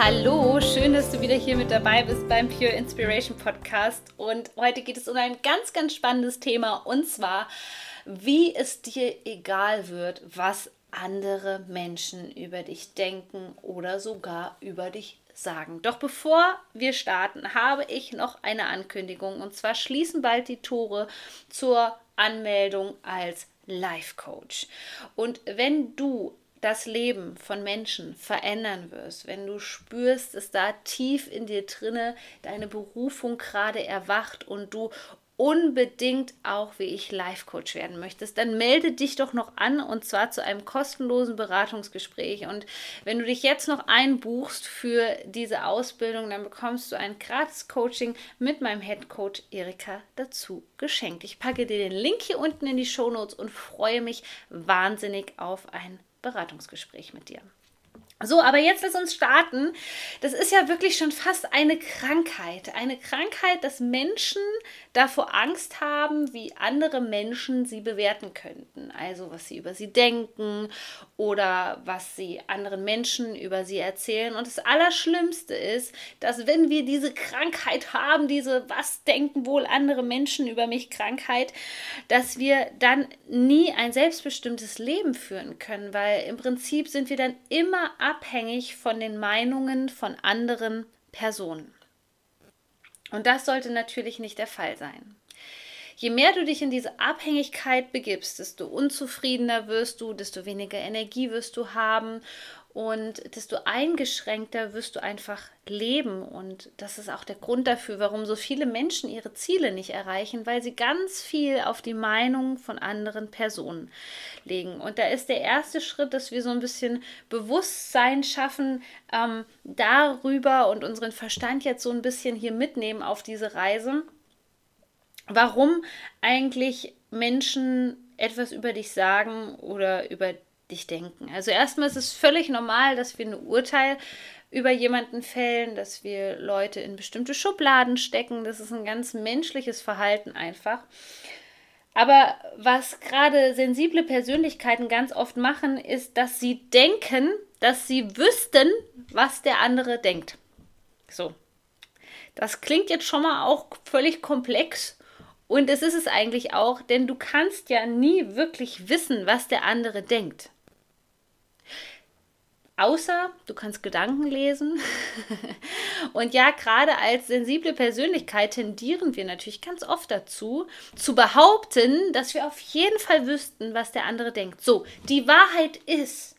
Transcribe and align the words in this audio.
Hallo, 0.00 0.60
schön, 0.60 0.92
dass 0.92 1.10
du 1.10 1.20
wieder 1.20 1.34
hier 1.34 1.56
mit 1.56 1.72
dabei 1.72 2.04
bist 2.04 2.28
beim 2.28 2.48
Pure 2.48 2.70
Inspiration 2.70 3.36
Podcast. 3.36 4.00
Und 4.16 4.48
heute 4.54 4.82
geht 4.82 4.96
es 4.96 5.08
um 5.08 5.16
ein 5.16 5.42
ganz, 5.42 5.72
ganz 5.72 5.92
spannendes 5.92 6.38
Thema 6.38 6.76
und 6.86 7.08
zwar, 7.08 7.48
wie 8.04 8.54
es 8.54 8.80
dir 8.80 9.16
egal 9.24 9.88
wird, 9.88 10.22
was 10.24 10.70
andere 10.92 11.64
Menschen 11.66 12.30
über 12.30 12.62
dich 12.62 12.94
denken 12.94 13.56
oder 13.60 13.98
sogar 13.98 14.56
über 14.60 14.90
dich 14.90 15.18
sagen. 15.34 15.82
Doch 15.82 15.96
bevor 15.96 16.44
wir 16.74 16.92
starten, 16.92 17.54
habe 17.54 17.84
ich 17.88 18.12
noch 18.12 18.40
eine 18.44 18.68
Ankündigung 18.68 19.40
und 19.40 19.56
zwar 19.56 19.74
schließen 19.74 20.22
bald 20.22 20.46
die 20.46 20.62
Tore 20.62 21.08
zur 21.48 21.98
Anmeldung 22.14 22.94
als 23.02 23.48
Life 23.66 24.14
Coach. 24.14 24.68
Und 25.16 25.40
wenn 25.44 25.96
du 25.96 26.37
das 26.60 26.86
Leben 26.86 27.36
von 27.36 27.62
Menschen 27.62 28.14
verändern 28.14 28.90
wirst, 28.90 29.26
wenn 29.26 29.46
du 29.46 29.58
spürst, 29.58 30.34
dass 30.34 30.50
da 30.50 30.72
tief 30.84 31.30
in 31.30 31.46
dir 31.46 31.66
drinne 31.66 32.16
deine 32.42 32.66
Berufung 32.66 33.38
gerade 33.38 33.84
erwacht 33.84 34.46
und 34.48 34.74
du 34.74 34.90
unbedingt 35.38 36.34
auch 36.42 36.72
wie 36.78 36.84
ich 36.84 37.12
Life 37.12 37.46
Coach 37.46 37.76
werden 37.76 38.00
möchtest, 38.00 38.36
dann 38.38 38.58
melde 38.58 38.90
dich 38.90 39.14
doch 39.14 39.32
noch 39.32 39.52
an 39.54 39.80
und 39.80 40.04
zwar 40.04 40.32
zu 40.32 40.42
einem 40.42 40.64
kostenlosen 40.64 41.36
Beratungsgespräch. 41.36 42.48
Und 42.48 42.66
wenn 43.04 43.20
du 43.20 43.24
dich 43.24 43.44
jetzt 43.44 43.68
noch 43.68 43.86
einbuchst 43.86 44.66
für 44.66 45.16
diese 45.26 45.64
Ausbildung, 45.64 46.28
dann 46.28 46.42
bekommst 46.42 46.90
du 46.90 46.96
ein 46.96 47.20
gratis 47.20 47.68
Coaching 47.68 48.16
mit 48.40 48.60
meinem 48.60 48.80
Head 48.80 49.08
Coach 49.08 49.44
Erika 49.52 50.02
dazu 50.16 50.64
geschenkt. 50.76 51.22
Ich 51.22 51.38
packe 51.38 51.66
dir 51.66 51.78
den 51.78 51.92
Link 51.92 52.20
hier 52.20 52.40
unten 52.40 52.66
in 52.66 52.76
die 52.76 52.84
Show 52.84 53.08
Notes 53.08 53.34
und 53.34 53.52
freue 53.52 54.00
mich 54.00 54.24
wahnsinnig 54.50 55.34
auf 55.36 55.72
ein 55.72 56.00
Beratungsgespräch 56.22 57.14
mit 57.14 57.28
dir. 57.28 57.40
So, 58.20 58.42
aber 58.42 58.58
jetzt 58.58 58.82
lass 58.82 58.96
uns 58.96 59.14
starten. 59.14 59.72
Das 60.22 60.32
ist 60.32 60.50
ja 60.50 60.66
wirklich 60.66 60.96
schon 60.98 61.12
fast 61.12 61.52
eine 61.52 61.78
Krankheit. 61.78 62.74
Eine 62.74 62.96
Krankheit, 62.96 63.62
dass 63.62 63.78
Menschen 63.78 64.42
davor 64.92 65.32
Angst 65.32 65.80
haben, 65.80 66.32
wie 66.32 66.52
andere 66.56 67.00
Menschen 67.00 67.64
sie 67.64 67.80
bewerten 67.80 68.34
könnten. 68.34 68.90
Also 68.90 69.30
was 69.30 69.46
sie 69.46 69.58
über 69.58 69.72
sie 69.72 69.92
denken 69.92 70.68
oder 71.16 71.80
was 71.84 72.16
sie 72.16 72.40
anderen 72.48 72.82
Menschen 72.82 73.36
über 73.36 73.64
sie 73.64 73.78
erzählen. 73.78 74.34
Und 74.34 74.48
das 74.48 74.58
Allerschlimmste 74.58 75.54
ist, 75.54 75.94
dass 76.18 76.48
wenn 76.48 76.70
wir 76.70 76.84
diese 76.84 77.14
Krankheit 77.14 77.92
haben, 77.92 78.26
diese 78.26 78.68
was 78.68 79.04
denken 79.04 79.46
wohl 79.46 79.64
andere 79.64 80.02
Menschen 80.02 80.48
über 80.48 80.66
mich 80.66 80.90
Krankheit, 80.90 81.52
dass 82.08 82.40
wir 82.40 82.68
dann 82.80 83.06
nie 83.28 83.72
ein 83.72 83.92
selbstbestimmtes 83.92 84.80
Leben 84.80 85.14
führen 85.14 85.60
können, 85.60 85.94
weil 85.94 86.24
im 86.24 86.36
Prinzip 86.36 86.88
sind 86.88 87.10
wir 87.10 87.16
dann 87.16 87.36
immer 87.48 87.92
abhängig 88.08 88.76
von 88.76 89.00
den 89.00 89.18
Meinungen 89.18 89.88
von 89.88 90.14
anderen 90.22 90.86
Personen. 91.12 91.74
Und 93.10 93.26
das 93.26 93.44
sollte 93.44 93.70
natürlich 93.70 94.18
nicht 94.18 94.38
der 94.38 94.46
Fall 94.46 94.76
sein. 94.76 95.16
Je 95.96 96.10
mehr 96.10 96.32
du 96.32 96.44
dich 96.44 96.62
in 96.62 96.70
diese 96.70 97.00
Abhängigkeit 97.00 97.90
begibst, 97.90 98.38
desto 98.38 98.66
unzufriedener 98.66 99.66
wirst 99.66 100.00
du, 100.00 100.12
desto 100.12 100.46
weniger 100.46 100.78
Energie 100.78 101.30
wirst 101.30 101.56
du 101.56 101.74
haben 101.74 102.20
und 102.78 103.34
desto 103.34 103.56
eingeschränkter 103.64 104.72
wirst 104.72 104.94
du 104.94 105.02
einfach 105.02 105.42
leben. 105.66 106.22
Und 106.22 106.70
das 106.76 106.98
ist 106.98 107.10
auch 107.10 107.24
der 107.24 107.34
Grund 107.34 107.66
dafür, 107.66 107.98
warum 107.98 108.24
so 108.24 108.36
viele 108.36 108.66
Menschen 108.66 109.10
ihre 109.10 109.34
Ziele 109.34 109.72
nicht 109.72 109.90
erreichen, 109.90 110.46
weil 110.46 110.62
sie 110.62 110.76
ganz 110.76 111.20
viel 111.20 111.58
auf 111.58 111.82
die 111.82 111.92
Meinung 111.92 112.56
von 112.56 112.78
anderen 112.78 113.32
Personen 113.32 113.90
legen. 114.44 114.80
Und 114.80 115.00
da 115.00 115.08
ist 115.08 115.28
der 115.28 115.40
erste 115.40 115.80
Schritt, 115.80 116.14
dass 116.14 116.30
wir 116.30 116.40
so 116.40 116.50
ein 116.50 116.60
bisschen 116.60 117.02
Bewusstsein 117.28 118.22
schaffen 118.22 118.84
ähm, 119.12 119.44
darüber 119.64 120.70
und 120.70 120.84
unseren 120.84 121.10
Verstand 121.10 121.64
jetzt 121.64 121.82
so 121.82 121.90
ein 121.90 122.00
bisschen 122.00 122.36
hier 122.36 122.52
mitnehmen 122.52 123.02
auf 123.02 123.24
diese 123.24 123.56
Reise. 123.56 124.04
Warum 125.26 125.84
eigentlich 126.20 126.94
Menschen 127.10 127.96
etwas 128.18 128.52
über 128.52 128.72
dich 128.72 128.92
sagen 128.92 129.56
oder 129.56 130.12
über 130.12 130.34
dich 130.34 130.47
denken. 130.86 131.30
Also 131.34 131.50
erstmal 131.50 131.88
ist 131.88 131.96
es 131.96 132.12
völlig 132.12 132.48
normal, 132.48 132.96
dass 132.96 133.18
wir 133.18 133.26
ein 133.26 133.34
Urteil 133.34 133.96
über 134.50 134.70
jemanden 134.70 135.22
fällen, 135.22 135.74
dass 135.74 136.04
wir 136.04 136.38
Leute 136.38 136.80
in 136.80 136.96
bestimmte 136.96 137.34
Schubladen 137.34 137.96
stecken. 137.96 138.44
Das 138.44 138.60
ist 138.60 138.72
ein 138.72 138.84
ganz 138.84 139.14
menschliches 139.14 139.82
Verhalten 139.82 140.32
einfach. 140.32 140.82
Aber 141.94 142.36
was 142.56 143.00
gerade 143.00 143.54
sensible 143.54 144.04
Persönlichkeiten 144.04 144.88
ganz 144.88 145.12
oft 145.12 145.36
machen, 145.36 145.78
ist, 145.78 146.16
dass 146.16 146.38
sie 146.38 146.68
denken, 146.70 147.30
dass 147.60 147.88
sie 147.88 148.16
wüssten, 148.16 148.68
was 149.12 149.42
der 149.42 149.60
andere 149.60 149.98
denkt. 149.98 150.38
So. 151.10 151.34
Das 152.34 152.60
klingt 152.60 152.88
jetzt 152.88 153.04
schon 153.04 153.22
mal 153.22 153.46
auch 153.46 153.66
völlig 153.84 154.22
komplex 154.22 154.96
und 155.48 155.70
es 155.70 155.82
ist 155.82 155.94
es 155.94 156.06
eigentlich 156.06 156.54
auch, 156.54 156.82
denn 156.82 157.06
du 157.06 157.16
kannst 157.16 157.70
ja 157.70 157.86
nie 157.86 158.36
wirklich 158.36 158.88
wissen, 158.88 159.26
was 159.26 159.48
der 159.48 159.64
andere 159.64 160.02
denkt. 160.02 160.50
Außer 162.78 163.32
du 163.46 163.54
kannst 163.54 163.82
Gedanken 163.82 164.28
lesen. 164.28 164.80
und 166.12 166.32
ja, 166.32 166.52
gerade 166.52 166.96
als 166.98 167.26
sensible 167.26 167.72
Persönlichkeit 167.72 168.52
tendieren 168.52 169.16
wir 169.16 169.24
natürlich 169.24 169.60
ganz 169.60 169.82
oft 169.82 170.12
dazu, 170.12 170.68
zu 170.94 171.16
behaupten, 171.16 172.12
dass 172.12 172.34
wir 172.34 172.46
auf 172.46 172.60
jeden 172.60 172.98
Fall 173.00 173.26
wüssten, 173.26 173.74
was 173.74 173.90
der 173.90 174.04
andere 174.04 174.30
denkt. 174.30 174.62
So, 174.62 174.86
die 175.08 175.26
Wahrheit 175.26 175.78
ist, 175.86 176.36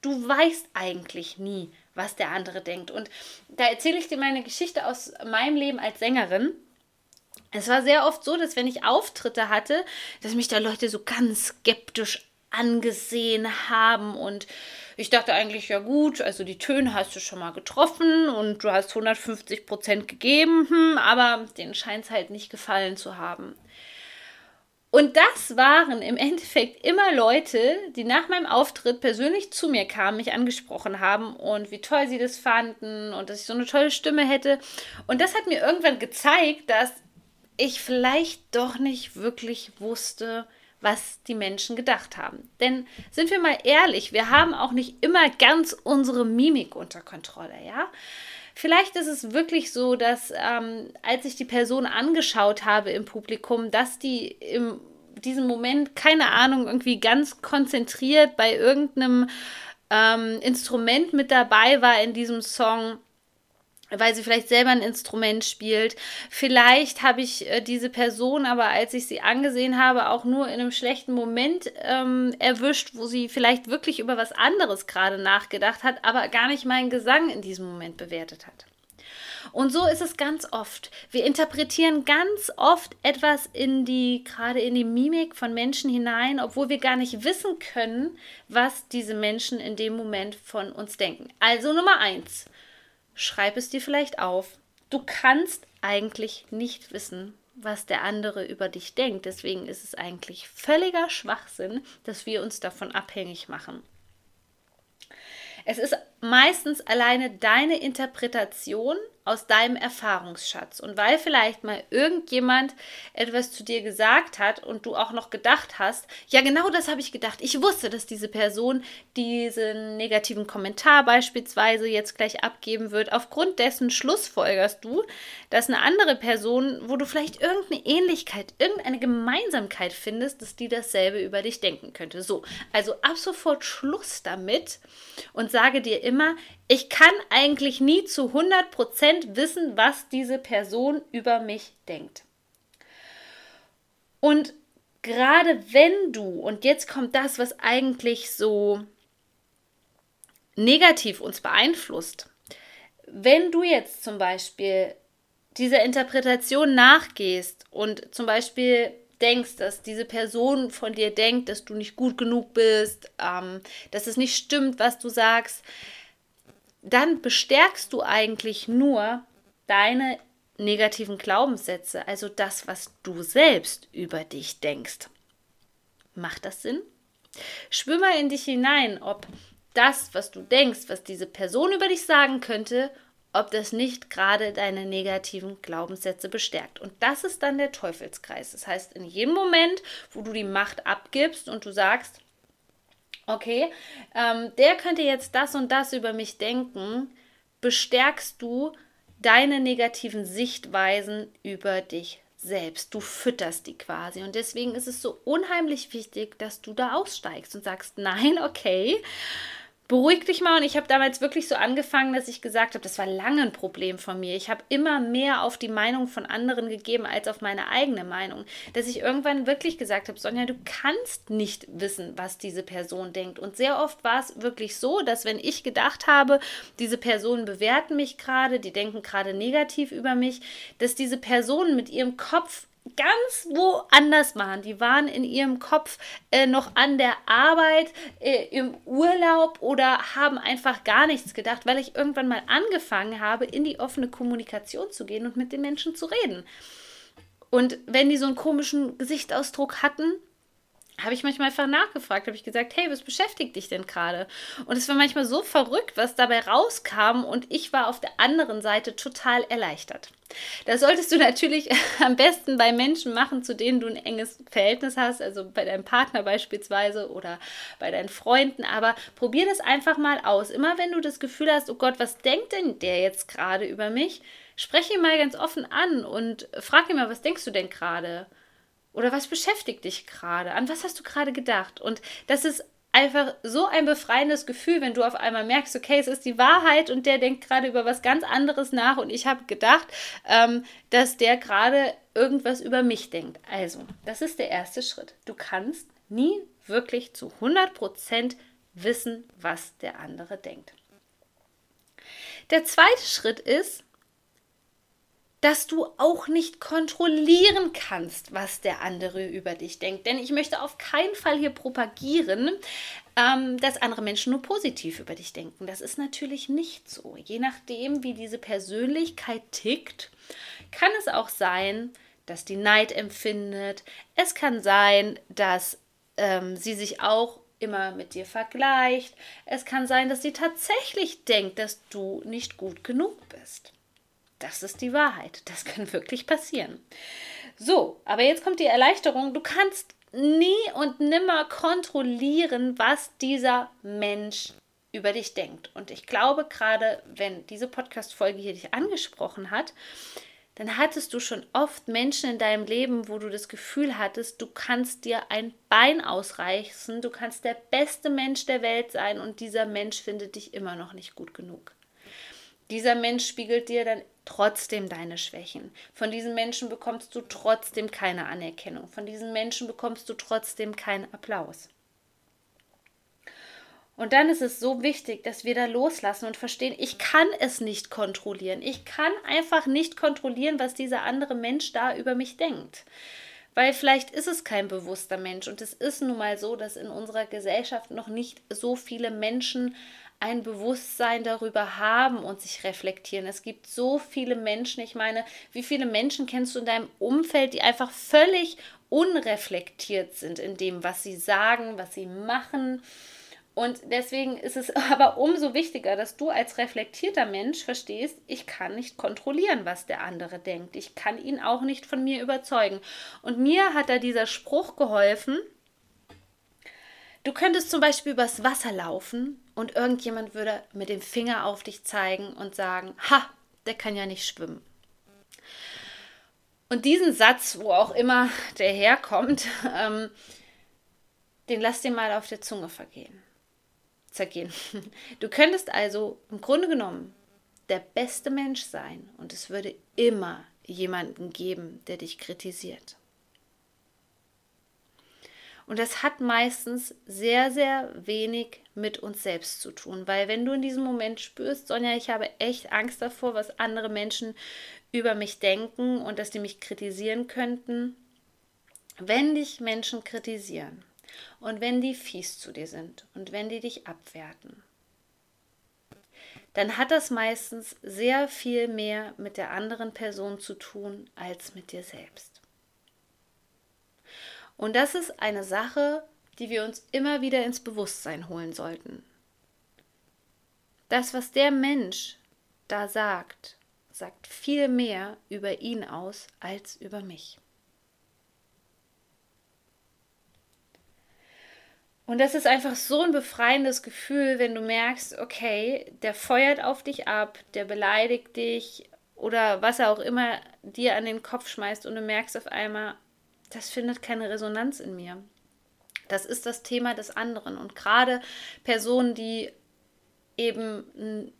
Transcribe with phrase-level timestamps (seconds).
[0.00, 2.92] du weißt eigentlich nie, was der andere denkt.
[2.92, 3.10] Und
[3.48, 6.52] da erzähle ich dir meine Geschichte aus meinem Leben als Sängerin.
[7.50, 9.84] Es war sehr oft so, dass wenn ich Auftritte hatte,
[10.22, 14.46] dass mich da Leute so ganz skeptisch angesehen haben und
[14.98, 18.72] ich dachte eigentlich, ja gut, also die Töne hast du schon mal getroffen und du
[18.72, 23.54] hast 150 Prozent gegeben, hm, aber denen scheint es halt nicht gefallen zu haben.
[24.90, 30.16] Und das waren im Endeffekt immer Leute, die nach meinem Auftritt persönlich zu mir kamen,
[30.16, 33.92] mich angesprochen haben und wie toll sie das fanden und dass ich so eine tolle
[33.92, 34.58] Stimme hätte.
[35.06, 36.90] Und das hat mir irgendwann gezeigt, dass
[37.56, 40.48] ich vielleicht doch nicht wirklich wusste,
[40.80, 42.48] was die Menschen gedacht haben.
[42.60, 47.54] Denn sind wir mal ehrlich, wir haben auch nicht immer ganz unsere Mimik unter Kontrolle,
[47.66, 47.88] ja?
[48.54, 53.70] Vielleicht ist es wirklich so, dass ähm, als ich die Person angeschaut habe im Publikum,
[53.70, 54.80] dass die in
[55.20, 59.28] diesem Moment, keine Ahnung, irgendwie ganz konzentriert bei irgendeinem
[59.90, 62.98] ähm, Instrument mit dabei war in diesem Song
[63.90, 65.96] weil sie vielleicht selber ein Instrument spielt.
[66.30, 70.60] Vielleicht habe ich äh, diese Person aber, als ich sie angesehen habe, auch nur in
[70.60, 76.04] einem schlechten Moment ähm, erwischt, wo sie vielleicht wirklich über was anderes gerade nachgedacht hat,
[76.04, 78.66] aber gar nicht meinen Gesang in diesem Moment bewertet hat.
[79.52, 80.90] Und so ist es ganz oft.
[81.10, 86.68] Wir interpretieren ganz oft etwas in die, gerade in die Mimik von Menschen hinein, obwohl
[86.68, 88.18] wir gar nicht wissen können,
[88.48, 91.28] was diese Menschen in dem Moment von uns denken.
[91.40, 92.46] Also Nummer eins
[93.18, 94.58] schreib es dir vielleicht auf.
[94.90, 99.26] Du kannst eigentlich nicht wissen, was der andere über dich denkt.
[99.26, 103.82] Deswegen ist es eigentlich völliger Schwachsinn, dass wir uns davon abhängig machen.
[105.64, 108.96] Es ist meistens alleine deine Interpretation
[109.28, 110.80] aus deinem Erfahrungsschatz.
[110.80, 112.74] Und weil vielleicht mal irgendjemand
[113.12, 117.00] etwas zu dir gesagt hat und du auch noch gedacht hast, ja genau das habe
[117.00, 117.38] ich gedacht.
[117.40, 118.82] Ich wusste, dass diese Person
[119.16, 123.12] diesen negativen Kommentar beispielsweise jetzt gleich abgeben wird.
[123.12, 125.04] Aufgrund dessen schlussfolgerst du,
[125.50, 131.20] dass eine andere Person, wo du vielleicht irgendeine Ähnlichkeit, irgendeine Gemeinsamkeit findest, dass die dasselbe
[131.20, 132.22] über dich denken könnte.
[132.22, 132.42] So,
[132.72, 134.78] also ab sofort Schluss damit
[135.32, 136.36] und sage dir immer,
[136.68, 142.24] ich kann eigentlich nie zu 100% wissen, was diese Person über mich denkt.
[144.20, 144.52] Und
[145.00, 148.84] gerade wenn du, und jetzt kommt das, was eigentlich so
[150.56, 152.28] negativ uns beeinflusst,
[153.06, 154.94] wenn du jetzt zum Beispiel
[155.56, 158.92] dieser Interpretation nachgehst und zum Beispiel
[159.22, 163.60] denkst, dass diese Person von dir denkt, dass du nicht gut genug bist, ähm,
[163.90, 165.64] dass es nicht stimmt, was du sagst,
[166.82, 169.22] dann bestärkst du eigentlich nur
[169.66, 170.18] deine
[170.58, 175.08] negativen Glaubenssätze, also das, was du selbst über dich denkst.
[176.14, 176.82] Macht das Sinn?
[177.70, 179.26] Spür mal in dich hinein, ob
[179.74, 182.90] das, was du denkst, was diese Person über dich sagen könnte,
[183.32, 186.80] ob das nicht gerade deine negativen Glaubenssätze bestärkt.
[186.80, 188.52] Und das ist dann der Teufelskreis.
[188.52, 189.82] Das heißt, in jedem Moment,
[190.12, 192.20] wo du die Macht abgibst und du sagst,
[193.28, 193.70] okay,
[194.14, 197.10] ähm, der könnte jetzt das und das über mich denken,
[197.60, 198.72] bestärkst du
[199.20, 202.94] deine negativen Sichtweisen über dich selbst.
[202.94, 204.22] Du fütterst die quasi.
[204.22, 209.02] Und deswegen ist es so unheimlich wichtig, dass du da aussteigst und sagst, nein, okay,
[209.88, 210.58] beruhig dich mal.
[210.58, 213.52] Und ich habe damals wirklich so angefangen, dass ich gesagt habe, das war lange ein
[213.52, 214.36] Problem von mir.
[214.36, 218.44] Ich habe immer mehr auf die Meinung von anderen gegeben als auf meine eigene Meinung.
[218.74, 223.38] Dass ich irgendwann wirklich gesagt habe, Sonja, du kannst nicht wissen, was diese Person denkt.
[223.38, 226.38] Und sehr oft war es wirklich so, dass wenn ich gedacht habe,
[226.78, 230.42] diese Personen bewerten mich gerade, die denken gerade negativ über mich,
[230.78, 234.62] dass diese Personen mit ihrem Kopf ganz woanders waren.
[234.62, 235.98] Die waren in ihrem Kopf
[236.30, 241.78] äh, noch an der Arbeit, äh, im Urlaub oder haben einfach gar nichts gedacht, weil
[241.78, 245.94] ich irgendwann mal angefangen habe, in die offene Kommunikation zu gehen und mit den Menschen
[245.94, 246.44] zu reden.
[247.50, 250.12] Und wenn die so einen komischen Gesichtsausdruck hatten,
[251.02, 254.26] habe ich manchmal einfach nachgefragt, habe ich gesagt, hey, was beschäftigt dich denn gerade?
[254.66, 258.62] Und es war manchmal so verrückt, was dabei rauskam und ich war auf der anderen
[258.62, 260.10] Seite total erleichtert.
[260.66, 261.70] Das solltest du natürlich
[262.04, 265.84] am besten bei Menschen machen, zu denen du ein enges Verhältnis hast, also bei deinem
[265.84, 267.38] Partner beispielsweise oder
[267.78, 268.64] bei deinen Freunden.
[268.64, 270.50] Aber probier das einfach mal aus.
[270.50, 273.88] Immer wenn du das Gefühl hast, oh Gott, was denkt denn der jetzt gerade über
[273.90, 274.20] mich?
[274.56, 278.26] Spreche ihn mal ganz offen an und frag ihn mal, was denkst du denn gerade?
[278.92, 280.52] Oder was beschäftigt dich gerade?
[280.52, 281.80] An was hast du gerade gedacht?
[281.80, 286.08] Und das ist einfach so ein befreiendes Gefühl, wenn du auf einmal merkst, okay, es
[286.08, 289.44] ist die Wahrheit und der denkt gerade über was ganz anderes nach und ich habe
[289.44, 289.86] gedacht,
[290.26, 293.38] ähm, dass der gerade irgendwas über mich denkt.
[293.50, 295.14] Also, das ist der erste Schritt.
[295.26, 298.36] Du kannst nie wirklich zu 100%
[298.74, 300.72] wissen, was der andere denkt.
[302.50, 303.84] Der zweite Schritt ist,
[305.40, 310.06] dass du auch nicht kontrollieren kannst, was der andere über dich denkt.
[310.06, 312.50] Denn ich möchte auf keinen Fall hier propagieren,
[313.16, 315.66] ähm, dass andere Menschen nur positiv über dich denken.
[315.66, 317.16] Das ist natürlich nicht so.
[317.16, 320.10] Je nachdem, wie diese Persönlichkeit tickt,
[320.72, 321.92] kann es auch sein,
[322.26, 323.84] dass die Neid empfindet.
[324.16, 325.78] Es kann sein, dass
[326.16, 329.14] ähm, sie sich auch immer mit dir vergleicht.
[329.46, 333.72] Es kann sein, dass sie tatsächlich denkt, dass du nicht gut genug bist.
[334.38, 335.42] Das ist die Wahrheit.
[335.46, 336.80] Das kann wirklich passieren.
[337.56, 339.34] So, aber jetzt kommt die Erleichterung.
[339.34, 344.52] Du kannst nie und nimmer kontrollieren, was dieser Mensch
[344.92, 345.70] über dich denkt.
[345.74, 349.74] Und ich glaube, gerade wenn diese Podcast-Folge hier dich angesprochen hat,
[350.54, 354.48] dann hattest du schon oft Menschen in deinem Leben, wo du das Gefühl hattest, du
[354.48, 359.66] kannst dir ein Bein ausreißen, du kannst der beste Mensch der Welt sein und dieser
[359.66, 361.74] Mensch findet dich immer noch nicht gut genug.
[362.70, 365.72] Dieser Mensch spiegelt dir dann trotzdem deine Schwächen.
[365.94, 368.86] Von diesen Menschen bekommst du trotzdem keine Anerkennung.
[368.88, 371.70] Von diesen Menschen bekommst du trotzdem keinen Applaus.
[373.96, 377.60] Und dann ist es so wichtig, dass wir da loslassen und verstehen, ich kann es
[377.60, 378.62] nicht kontrollieren.
[378.62, 382.84] Ich kann einfach nicht kontrollieren, was dieser andere Mensch da über mich denkt.
[383.58, 386.86] Weil vielleicht ist es kein bewusster Mensch und es ist nun mal so, dass in
[386.86, 389.74] unserer Gesellschaft noch nicht so viele Menschen
[390.20, 393.26] ein Bewusstsein darüber haben und sich reflektieren.
[393.26, 397.52] Es gibt so viele Menschen, ich meine, wie viele Menschen kennst du in deinem Umfeld,
[397.52, 398.58] die einfach völlig
[398.90, 402.80] unreflektiert sind in dem, was sie sagen, was sie machen.
[403.58, 408.76] Und deswegen ist es aber umso wichtiger, dass du als reflektierter Mensch verstehst, ich kann
[408.76, 410.76] nicht kontrollieren, was der andere denkt.
[410.76, 412.80] Ich kann ihn auch nicht von mir überzeugen.
[413.20, 415.38] Und mir hat da dieser Spruch geholfen,
[417.24, 421.84] Du könntest zum Beispiel übers Wasser laufen und irgendjemand würde mit dem Finger auf dich
[421.84, 423.28] zeigen und sagen, ha,
[423.66, 424.64] der kann ja nicht schwimmen.
[426.70, 429.46] Und diesen Satz, wo auch immer der herkommt,
[429.76, 430.10] ähm,
[431.50, 433.22] den lass dir mal auf der Zunge vergehen.
[434.10, 434.52] Zergehen.
[435.20, 437.14] Du könntest also im Grunde genommen
[437.68, 442.96] der beste Mensch sein und es würde immer jemanden geben, der dich kritisiert.
[445.66, 450.52] Und das hat meistens sehr, sehr wenig mit uns selbst zu tun, weil wenn du
[450.52, 454.34] in diesem Moment spürst, Sonja, ich habe echt Angst davor, was andere Menschen
[454.92, 457.96] über mich denken und dass die mich kritisieren könnten,
[458.96, 460.84] wenn dich Menschen kritisieren
[461.40, 464.62] und wenn die fies zu dir sind und wenn die dich abwerten,
[466.54, 471.72] dann hat das meistens sehr viel mehr mit der anderen Person zu tun als mit
[471.72, 472.40] dir selbst.
[474.56, 476.02] Und das ist eine Sache,
[476.38, 479.04] die wir uns immer wieder ins Bewusstsein holen sollten.
[480.88, 482.16] Das, was der Mensch
[482.66, 483.56] da sagt,
[483.92, 487.38] sagt viel mehr über ihn aus als über mich.
[492.08, 496.82] Und das ist einfach so ein befreiendes Gefühl, wenn du merkst, okay, der feuert auf
[496.82, 501.84] dich ab, der beleidigt dich oder was er auch immer dir an den Kopf schmeißt
[501.84, 502.94] und du merkst auf einmal,
[503.50, 505.22] das findet keine Resonanz in mir.
[506.08, 507.58] Das ist das Thema des anderen.
[507.58, 508.22] Und gerade
[508.64, 509.52] Personen, die
[510.38, 511.30] eben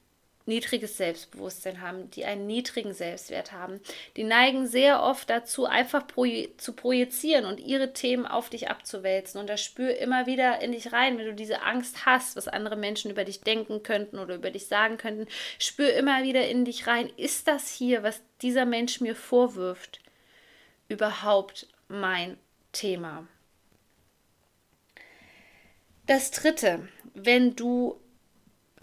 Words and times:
niedriges 0.48 0.96
Selbstbewusstsein 0.96 1.80
haben, 1.80 2.10
die 2.10 2.24
einen 2.24 2.46
niedrigen 2.46 2.92
Selbstwert 2.92 3.52
haben, 3.52 3.80
die 4.16 4.24
neigen 4.24 4.66
sehr 4.66 5.02
oft 5.02 5.30
dazu, 5.30 5.66
einfach 5.66 6.06
proje 6.06 6.56
zu 6.56 6.72
projizieren 6.72 7.44
und 7.44 7.60
ihre 7.60 7.92
Themen 7.92 8.26
auf 8.26 8.50
dich 8.50 8.68
abzuwälzen. 8.68 9.40
Und 9.40 9.48
da 9.48 9.56
spür 9.56 9.96
immer 9.98 10.26
wieder 10.26 10.60
in 10.60 10.72
dich 10.72 10.92
rein, 10.92 11.18
wenn 11.18 11.26
du 11.26 11.34
diese 11.34 11.62
Angst 11.62 12.06
hast, 12.06 12.36
was 12.36 12.48
andere 12.48 12.76
Menschen 12.76 13.10
über 13.10 13.24
dich 13.24 13.42
denken 13.42 13.82
könnten 13.82 14.18
oder 14.18 14.34
über 14.34 14.50
dich 14.50 14.66
sagen 14.66 14.96
könnten, 14.96 15.28
spür 15.58 15.92
immer 15.92 16.24
wieder 16.24 16.48
in 16.48 16.64
dich 16.64 16.86
rein, 16.88 17.12
ist 17.16 17.46
das 17.46 17.70
hier, 17.70 18.02
was 18.02 18.20
dieser 18.42 18.64
Mensch 18.64 19.00
mir 19.00 19.14
vorwirft, 19.14 20.00
überhaupt 20.88 21.68
mein 21.88 22.38
Thema. 22.72 23.28
Das 26.06 26.30
dritte, 26.30 26.88
wenn 27.12 27.54
du 27.54 28.00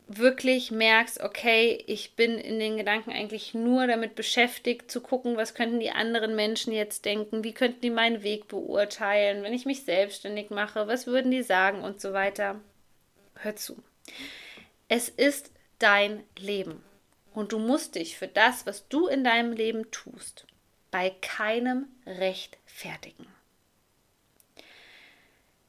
wirklich 0.07 0.71
merkst, 0.71 1.21
okay, 1.21 1.83
ich 1.87 2.15
bin 2.15 2.37
in 2.37 2.59
den 2.59 2.77
Gedanken 2.77 3.11
eigentlich 3.11 3.53
nur 3.53 3.87
damit 3.87 4.15
beschäftigt 4.15 4.91
zu 4.91 5.01
gucken, 5.01 5.37
was 5.37 5.53
könnten 5.53 5.79
die 5.79 5.91
anderen 5.91 6.35
Menschen 6.35 6.73
jetzt 6.73 7.05
denken, 7.05 7.43
wie 7.43 7.53
könnten 7.53 7.81
die 7.81 7.89
meinen 7.89 8.23
Weg 8.23 8.47
beurteilen, 8.47 9.43
wenn 9.43 9.53
ich 9.53 9.65
mich 9.65 9.83
selbstständig 9.83 10.49
mache, 10.49 10.87
was 10.87 11.07
würden 11.07 11.31
die 11.31 11.43
sagen 11.43 11.81
und 11.81 11.99
so 11.99 12.13
weiter. 12.13 12.61
Hör 13.35 13.55
zu. 13.55 13.77
Es 14.87 15.09
ist 15.09 15.51
dein 15.79 16.23
Leben 16.37 16.83
und 17.33 17.51
du 17.51 17.59
musst 17.59 17.95
dich 17.95 18.17
für 18.17 18.27
das, 18.27 18.65
was 18.65 18.87
du 18.87 19.07
in 19.07 19.23
deinem 19.23 19.53
Leben 19.53 19.89
tust, 19.91 20.45
bei 20.91 21.09
keinem 21.21 21.87
rechtfertigen. 22.05 23.27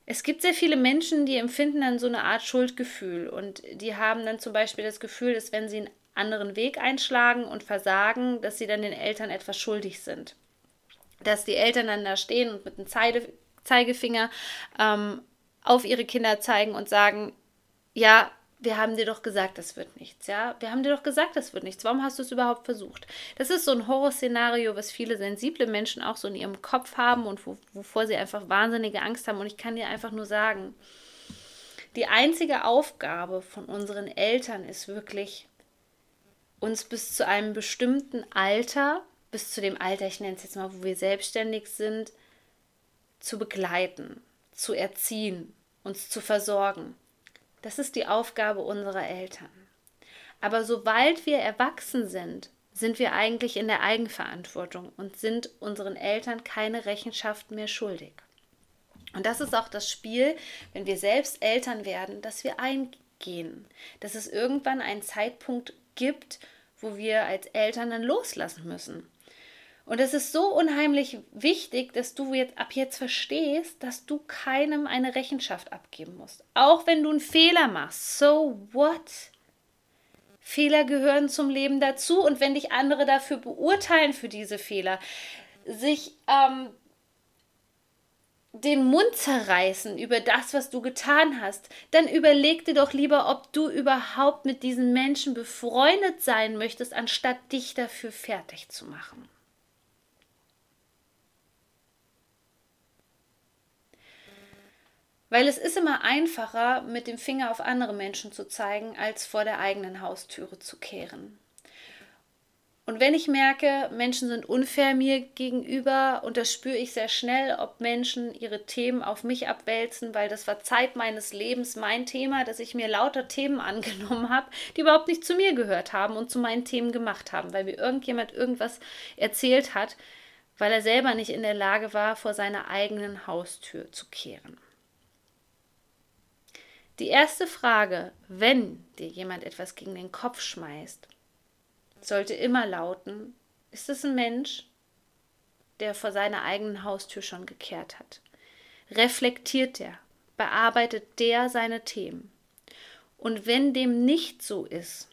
Es 0.09 0.23
gibt 0.23 0.41
sehr 0.41 0.55
viele 0.55 0.77
Menschen, 0.77 1.27
die 1.27 1.37
empfinden 1.37 1.81
dann 1.81 1.99
so 1.99 2.07
eine 2.07 2.23
Art 2.23 2.43
Schuldgefühl 2.43 3.29
und 3.29 3.63
die 3.73 3.97
haben 3.97 4.25
dann 4.25 4.39
zum 4.39 4.53
Beispiel 4.53 4.85
das 4.85 5.01
Gefühl, 5.01 5.35
dass 5.35 5.51
wenn 5.51 5.69
sie 5.69 5.79
einen 5.79 5.91
anderen 6.15 6.55
Weg 6.55 6.79
einschlagen 6.79 7.45
und 7.45 7.65
versagen, 7.65 8.41
dass 8.41 8.57
sie 8.57 8.69
dann 8.69 8.83
den 8.83 8.93
Eltern 8.93 9.31
etwas 9.31 9.59
schuldig 9.59 10.01
sind. 10.01 10.37
Dass 11.25 11.45
die 11.45 11.57
Eltern 11.57 11.89
dann 11.89 12.05
da 12.05 12.17
stehen 12.17 12.51
und 12.51 12.65
mit 12.65 12.79
einem 12.79 12.87
Zeigefinger 13.65 14.31
ähm, 14.79 15.23
auf 15.65 15.85
ihre 15.85 16.05
Kinder 16.05 16.41
zeigen 16.41 16.77
und 16.77 16.89
sagen, 16.89 17.33
ja, 17.93 18.31
wir 18.59 18.79
haben 18.79 18.97
dir 18.97 19.05
doch 19.05 19.23
gesagt, 19.23 19.59
das 19.59 19.77
wird 19.77 20.01
nichts, 20.01 20.27
ja? 20.27 20.57
Wir 20.61 20.71
haben 20.71 20.83
dir 20.83 20.95
doch 20.95 21.03
gesagt, 21.03 21.37
das 21.37 21.53
wird 21.53 21.65
nichts. 21.65 21.85
Warum 21.85 22.03
hast 22.03 22.19
du 22.19 22.23
es 22.23 22.33
überhaupt 22.33 22.65
versucht? 22.65 23.07
Das 23.37 23.51
ist 23.51 23.65
so 23.65 23.73
ein 23.73 23.87
Horrorszenario, 23.87 24.75
was 24.75 24.91
viele 24.91 25.19
sensible 25.19 25.67
Menschen 25.67 26.03
auch 26.03 26.17
so 26.17 26.29
in 26.29 26.35
ihrem 26.35 26.63
Kopf 26.63 26.97
haben 26.97 27.27
und 27.27 27.47
wo, 27.47 27.59
wovor 27.75 28.07
sie 28.07 28.17
einfach 28.17 28.49
wahnsinnige 28.49 29.03
Angst 29.03 29.29
haben. 29.29 29.39
Und 29.39 29.47
ich 29.47 29.59
kann 29.59 29.77
dir 29.77 29.89
einfach 29.89 30.11
nur 30.11 30.25
sagen, 30.25 30.75
die 31.97 32.07
einzige 32.07 32.65
Aufgabe 32.65 33.43
von 33.43 33.67
unseren 33.67 34.07
Eltern 34.07 34.65
ist 34.65 34.89
wirklich, 34.89 35.49
uns 36.59 36.85
bis 36.85 37.15
zu 37.15 37.27
einem 37.27 37.53
bestimmten 37.53 38.25
Alter, 38.33 39.03
bis 39.31 39.53
zu 39.53 39.61
dem 39.61 39.81
Alter, 39.81 40.07
ich 40.07 40.21
nenne 40.21 40.37
es 40.37 40.43
jetzt 40.43 40.57
mal, 40.57 40.73
wo 40.73 40.83
wir 40.83 40.97
selbstständig 40.97 41.69
sind, 41.69 42.13
zu 43.21 43.39
begleiten, 43.39 44.23
zu 44.53 44.73
erziehen, 44.73 45.55
uns 45.85 46.09
zu 46.09 46.21
versorgen. 46.21 46.95
Das 47.67 47.81
ist 47.81 47.97
die 47.97 48.07
Aufgabe 48.07 48.61
unserer 48.61 49.09
Eltern. 49.09 49.51
Aber 50.41 50.63
sobald 50.63 51.27
wir 51.27 51.39
erwachsen 51.39 52.09
sind, 52.09 52.51
sind 52.73 53.01
wir 53.01 53.13
eigentlich 53.13 53.57
in 53.57 53.67
der 53.67 53.83
Eigenverantwortung 53.83 54.93
und 54.97 55.17
sind 55.17 55.51
unseren 55.59 55.97
Eltern 55.97 56.45
keine 56.45 56.87
Rechenschaft 56.87 57.51
mehr 57.51 57.67
schuldig. 57.67 58.13
Und 59.15 59.27
das 59.27 59.41
ist 59.41 59.53
auch 59.53 59.67
das 59.67 59.91
Spiel, 59.91 60.37
wenn 60.75 60.87
wir 60.87 60.97
selbst 60.97 61.43
Eltern 61.43 61.85
werden, 61.85 62.23
dass 62.23 62.45
wir 62.45 62.61
eingehen, 62.61 63.67
dass 63.99 64.15
es 64.15 64.29
irgendwann 64.29 64.81
einen 64.81 65.03
Zeitpunkt 65.03 65.73
gibt, 65.97 66.39
wo 66.81 66.97
wir 66.97 67.25
als 67.25 67.47
Eltern 67.47 67.91
dann 67.91 68.05
loslassen 68.05 68.69
müssen. 68.69 69.11
Und 69.87 70.01
es 70.01 70.15
ist 70.15 70.33
so 70.33 70.53
unheimlich 70.53 71.19
wichtig, 71.31 71.93
dass 71.93 72.15
du 72.15 72.35
jetzt 72.35 72.59
ab 72.59 72.73
jetzt 72.73 72.99
verstehst, 72.99 73.81
dass 73.85 74.05
du 74.05 74.19
keinem 74.27 74.89
eine 74.89 75.15
Rechenschaft 75.15 75.73
abgeben 75.73 76.17
musst. 76.17 76.45
Auch 76.55 76.89
wenn 76.89 77.05
du 77.05 77.11
einen 77.11 77.21
Fehler 77.21 77.69
machst. 77.69 78.19
So 78.19 78.69
what? 78.73 79.31
Fehler 80.41 80.83
gehören 80.85 81.29
zum 81.29 81.51
Leben 81.51 81.79
dazu. 81.79 82.21
Und 82.21 82.41
wenn 82.41 82.55
dich 82.55 82.73
andere 82.73 83.07
dafür 83.07 83.37
beurteilen 83.37 84.13
für 84.13 84.29
diese 84.29 84.59
Fehler, 84.59 84.99
sich 85.67 86.15
ähm, 86.27 86.71
den 88.53 88.85
Mund 88.85 89.15
zerreißen 89.15 89.99
über 89.99 90.19
das, 90.19 90.53
was 90.53 90.69
du 90.69 90.81
getan 90.81 91.41
hast, 91.41 91.69
dann 91.93 92.09
überleg 92.09 92.65
dir 92.65 92.75
doch 92.75 92.93
lieber, 92.93 93.31
ob 93.31 93.53
du 93.53 93.69
überhaupt 93.69 94.47
mit 94.47 94.65
diesen 94.65 94.93
Menschen 94.93 95.33
befreundet 95.33 96.23
sein 96.23 96.57
möchtest, 96.57 96.93
anstatt 96.93 97.37
dich 97.53 97.75
dafür 97.75 98.11
fertig 98.11 98.69
zu 98.69 98.85
machen. 98.87 99.29
Weil 105.29 105.49
es 105.49 105.59
ist 105.59 105.77
immer 105.77 106.05
einfacher, 106.05 106.83
mit 106.83 107.07
dem 107.07 107.19
Finger 107.19 107.51
auf 107.51 107.61
andere 107.61 107.93
Menschen 107.93 108.33
zu 108.33 108.47
zeigen, 108.47 108.97
als 108.97 109.27
vor 109.27 109.45
der 109.45 109.59
eigenen 109.59 110.01
Haustüre 110.01 110.59
zu 110.59 110.77
kehren. 110.77 111.39
Und 112.89 113.01
wenn 113.01 113.15
ich 113.15 113.27
merke, 113.27 113.91
Menschen 113.93 114.29
sind 114.29 114.49
unfair 114.49 114.95
mir 114.95 115.19
gegenüber, 115.19 116.23
und 116.25 116.37
das 116.37 116.53
spüre 116.53 116.77
ich 116.77 116.93
sehr 116.93 117.09
schnell, 117.09 117.57
ob 117.59 117.81
Menschen 117.81 118.33
ihre 118.33 118.65
Themen 118.65 119.03
auf 119.03 119.25
mich 119.25 119.49
abwälzen, 119.49 120.15
weil 120.15 120.29
das 120.29 120.47
war 120.47 120.61
Zeit 120.61 120.95
meines 120.95 121.33
Lebens 121.33 121.75
mein 121.75 122.07
Thema, 122.07 122.45
dass 122.45 122.61
ich 122.61 122.77
mir 122.77 122.87
lauter 122.87 123.27
Themen 123.27 123.59
angenommen 123.61 124.29
habe, 124.29 124.47
die 124.77 124.83
überhaupt 124.83 125.09
nicht 125.09 125.25
zu 125.25 125.35
mir 125.35 125.53
gehört 125.55 125.93
haben 125.93 126.17
und 126.17 126.31
zu 126.31 126.39
meinen 126.39 126.65
Themen 126.65 126.93
gemacht 126.93 127.33
haben, 127.33 127.53
weil 127.53 127.65
mir 127.65 127.77
irgendjemand 127.77 128.33
irgendwas 128.33 128.79
erzählt 129.17 129.75
hat, 129.75 129.97
weil 130.57 130.71
er 130.71 130.81
selber 130.81 131.15
nicht 131.15 131.31
in 131.31 131.43
der 131.43 131.55
Lage 131.55 131.93
war, 131.93 132.15
vor 132.15 132.35
seiner 132.35 132.69
eigenen 132.69 133.27
Haustür 133.27 133.91
zu 133.91 134.07
kehren. 134.13 134.59
Die 136.99 137.09
erste 137.09 137.47
Frage, 137.47 138.13
wenn 138.29 138.85
dir 138.99 139.09
jemand 139.09 139.45
etwas 139.45 139.75
gegen 139.75 139.95
den 139.95 140.13
Kopf 140.13 140.41
schmeißt, 140.41 141.07
sollte 142.01 142.35
immer 142.35 142.67
lauten, 142.67 143.35
ist 143.71 143.91
es 143.91 144.05
ein 144.05 144.15
Mensch, 144.15 144.67
der 145.81 145.95
vor 145.95 146.13
seiner 146.13 146.43
eigenen 146.43 146.85
Haustür 146.85 147.21
schon 147.21 147.45
gekehrt 147.45 147.99
hat? 147.99 148.21
Reflektiert 148.91 149.81
er? 149.81 149.99
Bearbeitet 150.37 151.19
der 151.19 151.49
seine 151.49 151.85
Themen? 151.85 152.31
Und 153.19 153.47
wenn 153.47 153.75
dem 153.75 154.05
nicht 154.05 154.43
so 154.43 154.65
ist, 154.65 155.09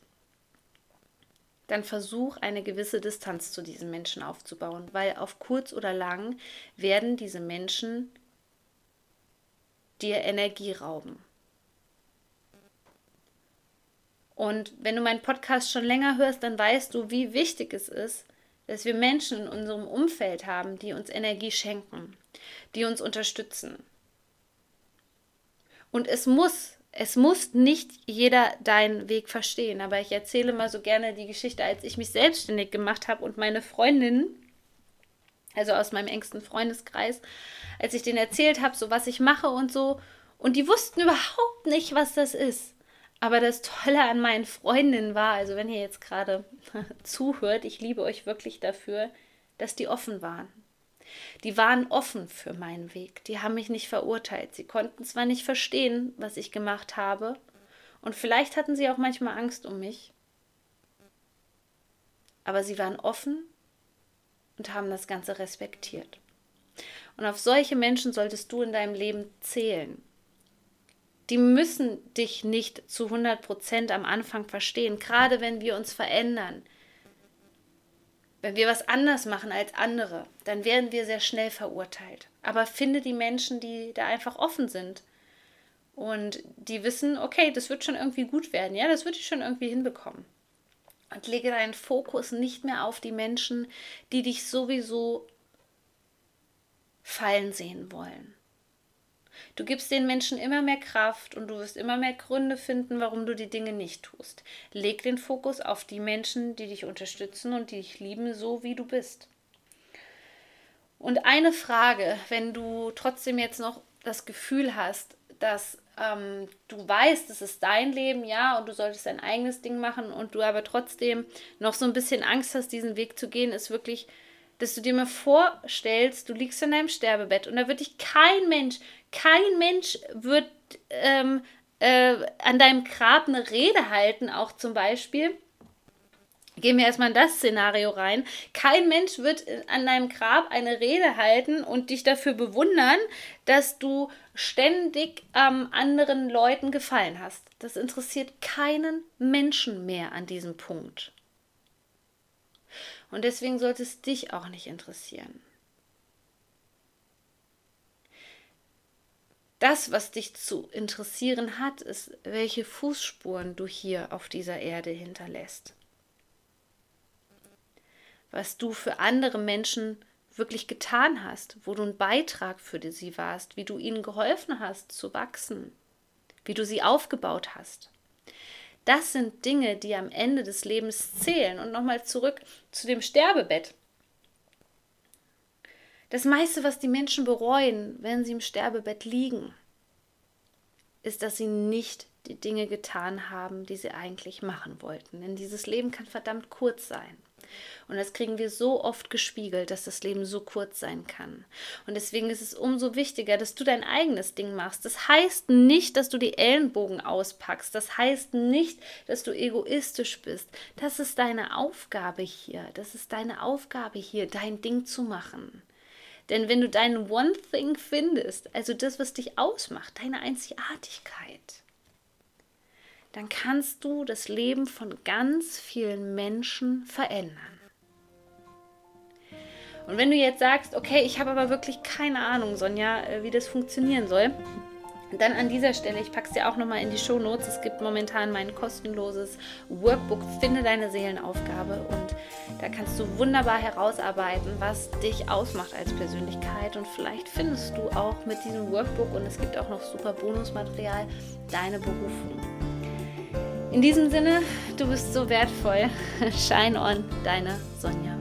dann 1.68 1.84
versuch 1.84 2.38
eine 2.38 2.62
gewisse 2.62 3.02
Distanz 3.02 3.52
zu 3.52 3.62
diesen 3.62 3.90
Menschen 3.90 4.22
aufzubauen, 4.22 4.90
weil 4.92 5.16
auf 5.16 5.40
kurz 5.40 5.74
oder 5.74 5.94
lang 5.94 6.38
werden 6.78 7.18
diese 7.18 7.40
Menschen 7.40 8.12
dir 10.02 10.18
Energie 10.18 10.74
rauben. 10.74 11.23
Und 14.36 14.74
wenn 14.80 14.96
du 14.96 15.02
meinen 15.02 15.22
Podcast 15.22 15.72
schon 15.72 15.84
länger 15.84 16.18
hörst, 16.18 16.44
dann 16.44 16.58
weißt 16.58 16.94
du, 16.94 17.10
wie 17.12 17.34
wichtig 17.34 17.74
es 17.74 17.88
ist, 17.88 18.25
dass 18.68 18.86
wir 18.86 18.94
Menschen 18.94 19.42
in 19.42 19.48
unserem 19.48 19.88
Umfeld 19.88 20.46
haben, 20.46 20.80
die 20.80 20.94
uns 20.94 21.10
Energie 21.10 21.52
schenken, 21.52 22.18
die 22.75 22.86
uns 22.86 23.02
unterstützen. 23.02 23.84
Und 25.92 26.08
es 26.08 26.25
muss, 26.25 26.78
es 26.92 27.16
muss 27.16 27.54
nicht 27.54 27.92
jeder 28.08 28.52
deinen 28.63 29.10
Weg 29.10 29.30
verstehen, 29.30 29.82
aber 29.82 30.00
ich 30.00 30.12
erzähle 30.12 30.54
mal 30.54 30.70
so 30.70 30.82
gerne 30.82 31.13
die 31.13 31.28
Geschichte, 31.28 31.63
als 31.63 31.84
ich 31.84 31.98
mich 31.98 32.10
selbstständig 32.10 32.72
gemacht 32.72 33.08
habe 33.08 33.24
und 33.24 33.38
meine 33.38 33.62
Freundin, 33.62 34.25
also 35.56 35.74
aus 35.74 35.92
meinem 35.92 36.08
engsten 36.08 36.42
Freundeskreis, 36.42 37.22
als 37.80 37.94
ich 37.94 38.02
denen 38.02 38.18
erzählt 38.18 38.62
habe, 38.62 38.75
so 38.75 38.90
was 38.90 39.06
ich 39.06 39.20
mache 39.20 39.50
und 39.50 39.72
so, 39.72 40.02
und 40.40 40.56
die 40.56 40.68
wussten 40.68 41.02
überhaupt 41.02 41.66
nicht, 41.68 41.94
was 41.94 42.16
das 42.16 42.34
ist. 42.34 42.74
Aber 43.24 43.39
das 43.39 43.62
Tolle 43.62 44.03
an 44.03 44.20
meinen 44.20 44.44
Freundinnen 44.44 45.15
war, 45.15 45.36
also 45.36 45.56
wenn 45.56 45.70
ihr 45.70 45.80
jetzt 45.80 46.01
gerade 46.01 46.44
zuhört, 47.03 47.63
ich 47.63 47.80
liebe 47.80 48.01
euch 48.01 48.25
wirklich 48.25 48.60
dafür, 48.60 49.10
dass 49.58 49.77
die 49.77 49.88
offen 49.88 50.22
waren. 50.22 50.50
Die 51.46 51.56
waren 51.56 51.88
offen 51.88 52.27
für 52.27 52.53
meinen 52.53 52.94
Weg. 52.94 53.24
Die 53.24 53.39
haben 53.39 53.53
mich 53.53 53.70
nicht 53.70 53.88
verurteilt. 53.88 54.53
Sie 54.53 54.65
konnten 54.65 55.06
zwar 55.06 55.25
nicht 55.25 55.46
verstehen, 55.46 56.13
was 56.18 56.36
ich 56.36 56.51
gemacht 56.51 56.98
habe, 56.98 57.38
und 58.01 58.13
vielleicht 58.13 58.58
hatten 58.58 58.75
sie 58.75 58.89
auch 58.89 58.98
manchmal 58.98 59.38
Angst 59.38 59.65
um 59.65 59.80
mich, 59.80 60.12
aber 62.44 62.65
sie 62.65 62.77
waren 62.77 63.00
offen 63.00 63.46
und 64.58 64.74
haben 64.74 64.89
das 64.89 65.08
Ganze 65.08 65.39
respektiert. 65.39 66.20
Und 67.15 67.25
auf 67.25 67.39
solche 67.39 67.77
Menschen 67.77 68.12
solltest 68.12 68.51
du 68.51 68.63
in 68.63 68.74
deinem 68.74 68.94
Leben 68.94 69.34
zählen 69.39 70.03
die 71.34 71.40
müssen 71.40 72.13
dich 72.13 72.44
nicht 72.44 72.88
zu 72.88 73.06
100 73.06 73.42
Prozent 73.42 73.92
am 73.92 74.06
Anfang 74.06 74.46
verstehen, 74.46 75.00
gerade 75.00 75.42
wenn 75.42 75.62
wir 75.62 75.75
uns 75.75 75.92
verändern. 75.92 76.62
Wenn 78.42 78.56
wir 78.56 78.68
was 78.68 78.88
anders 78.88 79.25
machen 79.25 79.52
als 79.52 79.74
andere, 79.74 80.28
dann 80.44 80.63
werden 80.63 80.92
wir 80.92 81.08
sehr 81.08 81.20
schnell 81.20 81.50
verurteilt. 81.50 82.28
Aber 82.44 82.68
finde 82.68 83.02
die 83.02 83.13
Menschen, 83.13 83.60
die 83.60 83.96
da 83.96 84.06
einfach 84.06 84.36
offen 84.36 84.70
sind 84.70 85.02
und 85.96 86.44
die 86.58 86.84
wissen, 86.84 87.18
okay, 87.18 87.52
das 87.52 87.72
wird 87.72 87.84
schon 87.84 87.96
irgendwie 87.96 88.25
gut 88.25 88.54
werden, 88.54 88.75
ja, 88.75 88.88
das 88.88 89.04
wird 89.04 89.16
ich 89.16 89.25
schon 89.25 89.42
irgendwie 89.42 89.70
hinbekommen. 89.70 90.25
Und 91.16 91.25
lege 91.25 91.50
deinen 91.50 91.74
Fokus 91.74 92.32
nicht 92.32 92.63
mehr 92.63 92.86
auf 92.86 93.00
die 93.00 93.12
Menschen, 93.12 93.66
die 94.12 94.22
dich 94.22 94.46
sowieso 94.46 95.26
fallen 97.02 97.54
sehen 97.54 97.91
wollen. 97.91 98.36
Du 99.56 99.65
gibst 99.65 99.91
den 99.91 100.08
Menschen 100.08 100.38
immer 100.38 100.62
mehr 100.62 100.78
Kraft 100.78 101.36
und 101.36 101.48
du 101.48 101.56
wirst 101.56 101.78
immer 101.78 101.98
mehr 101.98 102.13
Gründe 102.13 102.58
finden, 102.58 103.00
warum 103.00 103.26
du 103.26 103.36
die 103.36 103.50
Dinge 103.50 103.74
nicht 103.74 104.04
tust. 104.04 104.43
Leg 104.72 105.04
den 105.04 105.17
Fokus 105.17 105.62
auf 105.62 105.86
die 105.86 106.00
Menschen, 106.00 106.56
die 106.56 106.67
dich 106.67 106.86
unterstützen 106.86 107.54
und 107.54 107.72
die 107.72 107.78
dich 107.78 108.00
lieben, 108.00 108.34
so 108.34 108.63
wie 108.63 108.76
du 108.76 108.86
bist. 108.86 109.28
Und 111.00 111.26
eine 111.26 111.52
Frage, 111.52 112.17
wenn 112.30 112.54
du 112.54 112.91
trotzdem 112.96 113.38
jetzt 113.38 113.60
noch 113.60 113.82
das 114.04 114.26
Gefühl 114.26 114.76
hast, 114.76 115.17
dass 115.39 115.78
ähm, 115.98 116.48
du 116.67 116.88
weißt, 116.88 117.30
es 117.30 117.41
ist 117.41 117.62
dein 117.62 117.91
Leben, 117.91 118.24
ja, 118.24 118.58
und 118.58 118.67
du 118.67 118.74
solltest 118.74 119.06
dein 119.06 119.19
eigenes 119.19 119.62
Ding 119.62 119.80
machen 119.80 120.12
und 120.12 120.34
du 120.34 120.41
aber 120.41 120.63
trotzdem 120.63 121.26
noch 121.60 121.74
so 121.74 121.86
ein 121.86 121.93
bisschen 121.93 122.24
Angst 122.24 122.56
hast, 122.56 122.69
diesen 122.69 122.96
Weg 122.96 123.19
zu 123.19 123.30
gehen, 123.30 123.52
ist 123.52 123.69
wirklich, 123.69 124.08
dass 124.60 124.76
du 124.76 124.82
dir 124.82 124.93
mal 124.93 125.06
vorstellst, 125.06 126.30
du 126.30 126.34
liegst 126.34 126.63
in 126.63 126.72
deinem 126.72 126.88
Sterbebett 126.88 127.48
und 127.48 127.58
da 127.58 127.67
wird 127.67 127.82
dich 127.82 127.98
kein 127.98 128.48
Mensch, 128.48 128.80
kein 129.13 129.58
Mensch 129.60 129.97
wird 130.13 130.49
ähm, 130.89 131.41
äh, 131.80 132.15
an 132.39 132.60
deinem 132.60 132.84
Grab 132.84 133.28
eine 133.28 133.49
Rede 133.49 133.89
halten, 133.89 134.30
auch 134.30 134.52
zum 134.52 134.73
Beispiel. 134.73 135.38
Gehen 136.58 136.78
wir 136.78 136.86
erstmal 136.86 137.10
in 137.10 137.15
das 137.15 137.38
Szenario 137.38 137.89
rein. 137.89 138.26
Kein 138.54 138.88
Mensch 138.88 139.17
wird 139.17 139.43
an 139.67 139.86
deinem 139.86 140.08
Grab 140.10 140.52
eine 140.52 140.80
Rede 140.80 141.17
halten 141.17 141.63
und 141.63 141.89
dich 141.89 142.04
dafür 142.04 142.34
bewundern, 142.34 142.99
dass 143.45 143.80
du 143.80 144.10
ständig 144.36 145.23
ähm, 145.34 145.69
anderen 145.71 146.30
Leuten 146.30 146.71
gefallen 146.71 147.19
hast. 147.19 147.43
Das 147.60 147.76
interessiert 147.76 148.41
keinen 148.41 149.04
Menschen 149.17 149.86
mehr 149.86 150.12
an 150.12 150.28
diesem 150.28 150.56
Punkt. 150.56 151.12
Und 153.10 153.23
deswegen 153.23 153.60
sollte 153.60 153.84
es 153.84 154.02
dich 154.02 154.32
auch 154.32 154.47
nicht 154.47 154.67
interessieren. 154.67 155.41
Das, 159.63 159.91
was 159.91 160.12
dich 160.12 160.34
zu 160.34 160.67
interessieren 160.73 161.58
hat, 161.58 161.82
ist, 161.82 162.12
welche 162.23 162.65
Fußspuren 162.65 163.56
du 163.56 163.65
hier 163.65 164.12
auf 164.12 164.28
dieser 164.28 164.60
Erde 164.60 164.89
hinterlässt. 164.89 165.73
Was 168.30 168.58
du 168.58 168.73
für 168.73 168.99
andere 168.99 169.38
Menschen 169.38 170.04
wirklich 170.36 170.67
getan 170.67 171.23
hast, 171.23 171.56
wo 171.63 171.76
du 171.76 171.84
ein 171.84 171.95
Beitrag 171.95 172.60
für 172.60 172.91
sie 172.91 173.17
warst, 173.17 173.56
wie 173.56 173.63
du 173.63 173.78
ihnen 173.78 174.04
geholfen 174.04 174.60
hast 174.60 174.91
zu 174.91 175.13
wachsen, 175.13 175.73
wie 176.43 176.56
du 176.56 176.65
sie 176.65 176.84
aufgebaut 176.84 177.56
hast. 177.56 177.89
Das 178.84 179.13
sind 179.13 179.45
Dinge, 179.45 179.78
die 179.78 179.95
am 179.95 180.12
Ende 180.12 180.43
des 180.43 180.65
Lebens 180.65 181.15
zählen. 181.15 181.60
Und 181.60 181.71
nochmal 181.71 182.04
zurück 182.04 182.41
zu 182.71 182.86
dem 182.86 183.02
Sterbebett. 183.02 183.76
Das 186.13 186.26
meiste, 186.26 186.63
was 186.63 186.78
die 186.78 186.88
Menschen 186.88 187.23
bereuen, 187.23 187.95
wenn 187.99 188.23
sie 188.23 188.34
im 188.34 188.39
Sterbebett 188.39 189.04
liegen, 189.04 189.52
ist, 191.02 191.23
dass 191.23 191.38
sie 191.38 191.47
nicht 191.47 192.06
die 192.28 192.36
Dinge 192.36 192.67
getan 192.67 193.32
haben, 193.32 193.65
die 193.65 193.78
sie 193.78 193.89
eigentlich 193.89 194.43
machen 194.43 194.80
wollten. 194.84 195.21
Denn 195.21 195.36
dieses 195.36 195.65
Leben 195.65 195.89
kann 195.89 196.06
verdammt 196.06 196.52
kurz 196.52 196.88
sein. 196.88 197.17
Und 197.88 197.95
das 197.95 198.13
kriegen 198.13 198.38
wir 198.38 198.52
so 198.52 198.84
oft 198.84 199.10
gespiegelt, 199.10 199.71
dass 199.71 199.86
das 199.86 200.04
Leben 200.04 200.23
so 200.23 200.41
kurz 200.41 200.80
sein 200.80 201.08
kann. 201.08 201.45
Und 201.88 201.95
deswegen 201.95 202.30
ist 202.30 202.43
es 202.43 202.54
umso 202.54 202.93
wichtiger, 202.93 203.38
dass 203.38 203.56
du 203.56 203.63
dein 203.63 203.84
eigenes 203.84 204.36
Ding 204.36 204.54
machst. 204.54 204.86
Das 204.86 205.08
heißt 205.08 205.49
nicht, 205.49 205.97
dass 205.97 206.10
du 206.10 206.19
die 206.19 206.38
Ellenbogen 206.38 207.02
auspackst. 207.02 207.73
Das 207.73 207.97
heißt 207.97 208.36
nicht, 208.36 208.80
dass 209.08 209.23
du 209.23 209.32
egoistisch 209.32 210.21
bist. 210.21 210.47
Das 210.76 210.99
ist 210.99 211.17
deine 211.17 211.58
Aufgabe 211.58 212.21
hier. 212.21 212.69
Das 212.76 212.93
ist 212.93 213.12
deine 213.12 213.41
Aufgabe 213.41 213.97
hier, 213.97 214.28
dein 214.28 214.62
Ding 214.62 214.86
zu 214.86 215.02
machen. 215.02 215.63
Denn 216.29 216.47
wenn 216.47 216.62
du 216.62 216.69
dein 216.69 217.09
One 217.09 217.33
Thing 217.51 217.77
findest, 217.77 218.53
also 218.55 218.73
das, 218.73 218.99
was 218.99 219.13
dich 219.13 219.38
ausmacht, 219.38 219.99
deine 220.01 220.21
Einzigartigkeit, 220.21 221.62
dann 223.12 223.29
kannst 223.29 223.83
du 223.83 224.05
das 224.05 224.27
Leben 224.27 224.65
von 224.65 225.03
ganz 225.03 225.59
vielen 225.59 226.15
Menschen 226.15 226.86
verändern. 226.86 227.38
Und 229.86 229.97
wenn 229.97 230.09
du 230.09 230.15
jetzt 230.15 230.39
sagst, 230.39 230.75
okay, 230.75 231.03
ich 231.03 231.19
habe 231.19 231.31
aber 231.31 231.49
wirklich 231.49 231.83
keine 231.83 232.19
Ahnung, 232.25 232.55
Sonja, 232.55 233.03
äh, 233.03 233.23
wie 233.23 233.31
das 233.31 233.47
funktionieren 233.47 234.07
soll, 234.07 234.31
dann 235.21 235.34
an 235.34 235.49
dieser 235.49 235.73
Stelle, 235.73 235.99
ich 235.99 236.12
packe 236.12 236.28
es 236.28 236.34
dir 236.34 236.49
auch 236.49 236.58
nochmal 236.58 236.82
in 236.82 236.91
die 236.91 236.97
Show 236.97 237.19
Notes. 237.19 237.47
Es 237.47 237.62
gibt 237.62 237.82
momentan 237.82 238.32
mein 238.32 238.54
kostenloses 238.56 239.38
Workbook 239.69 240.21
Finde 240.39 240.63
deine 240.63 240.89
Seelenaufgabe 240.91 241.86
und 241.89 242.15
da 242.62 242.69
kannst 242.69 242.99
du 242.99 243.17
wunderbar 243.17 243.58
herausarbeiten, 243.58 244.54
was 244.60 244.89
dich 245.02 245.30
ausmacht 245.30 245.73
als 245.78 245.91
Persönlichkeit 245.93 246.76
und 246.78 246.88
vielleicht 246.88 247.28
findest 247.28 247.76
du 247.78 247.89
auch 247.97 248.26
mit 248.26 248.38
diesem 248.45 248.71
Workbook 248.71 249.13
und 249.13 249.26
es 249.26 249.39
gibt 249.39 249.58
auch 249.58 249.69
noch 249.69 249.82
super 249.82 250.13
Bonusmaterial 250.13 251.06
deine 251.52 251.80
Berufung. 251.80 252.39
In 253.71 253.82
diesem 253.82 254.12
Sinne, 254.12 254.41
du 254.78 254.88
bist 254.88 255.13
so 255.13 255.28
wertvoll. 255.30 255.89
Shine 256.38 256.80
on, 256.80 257.04
deine 257.23 257.60
Sonja. 257.80 258.12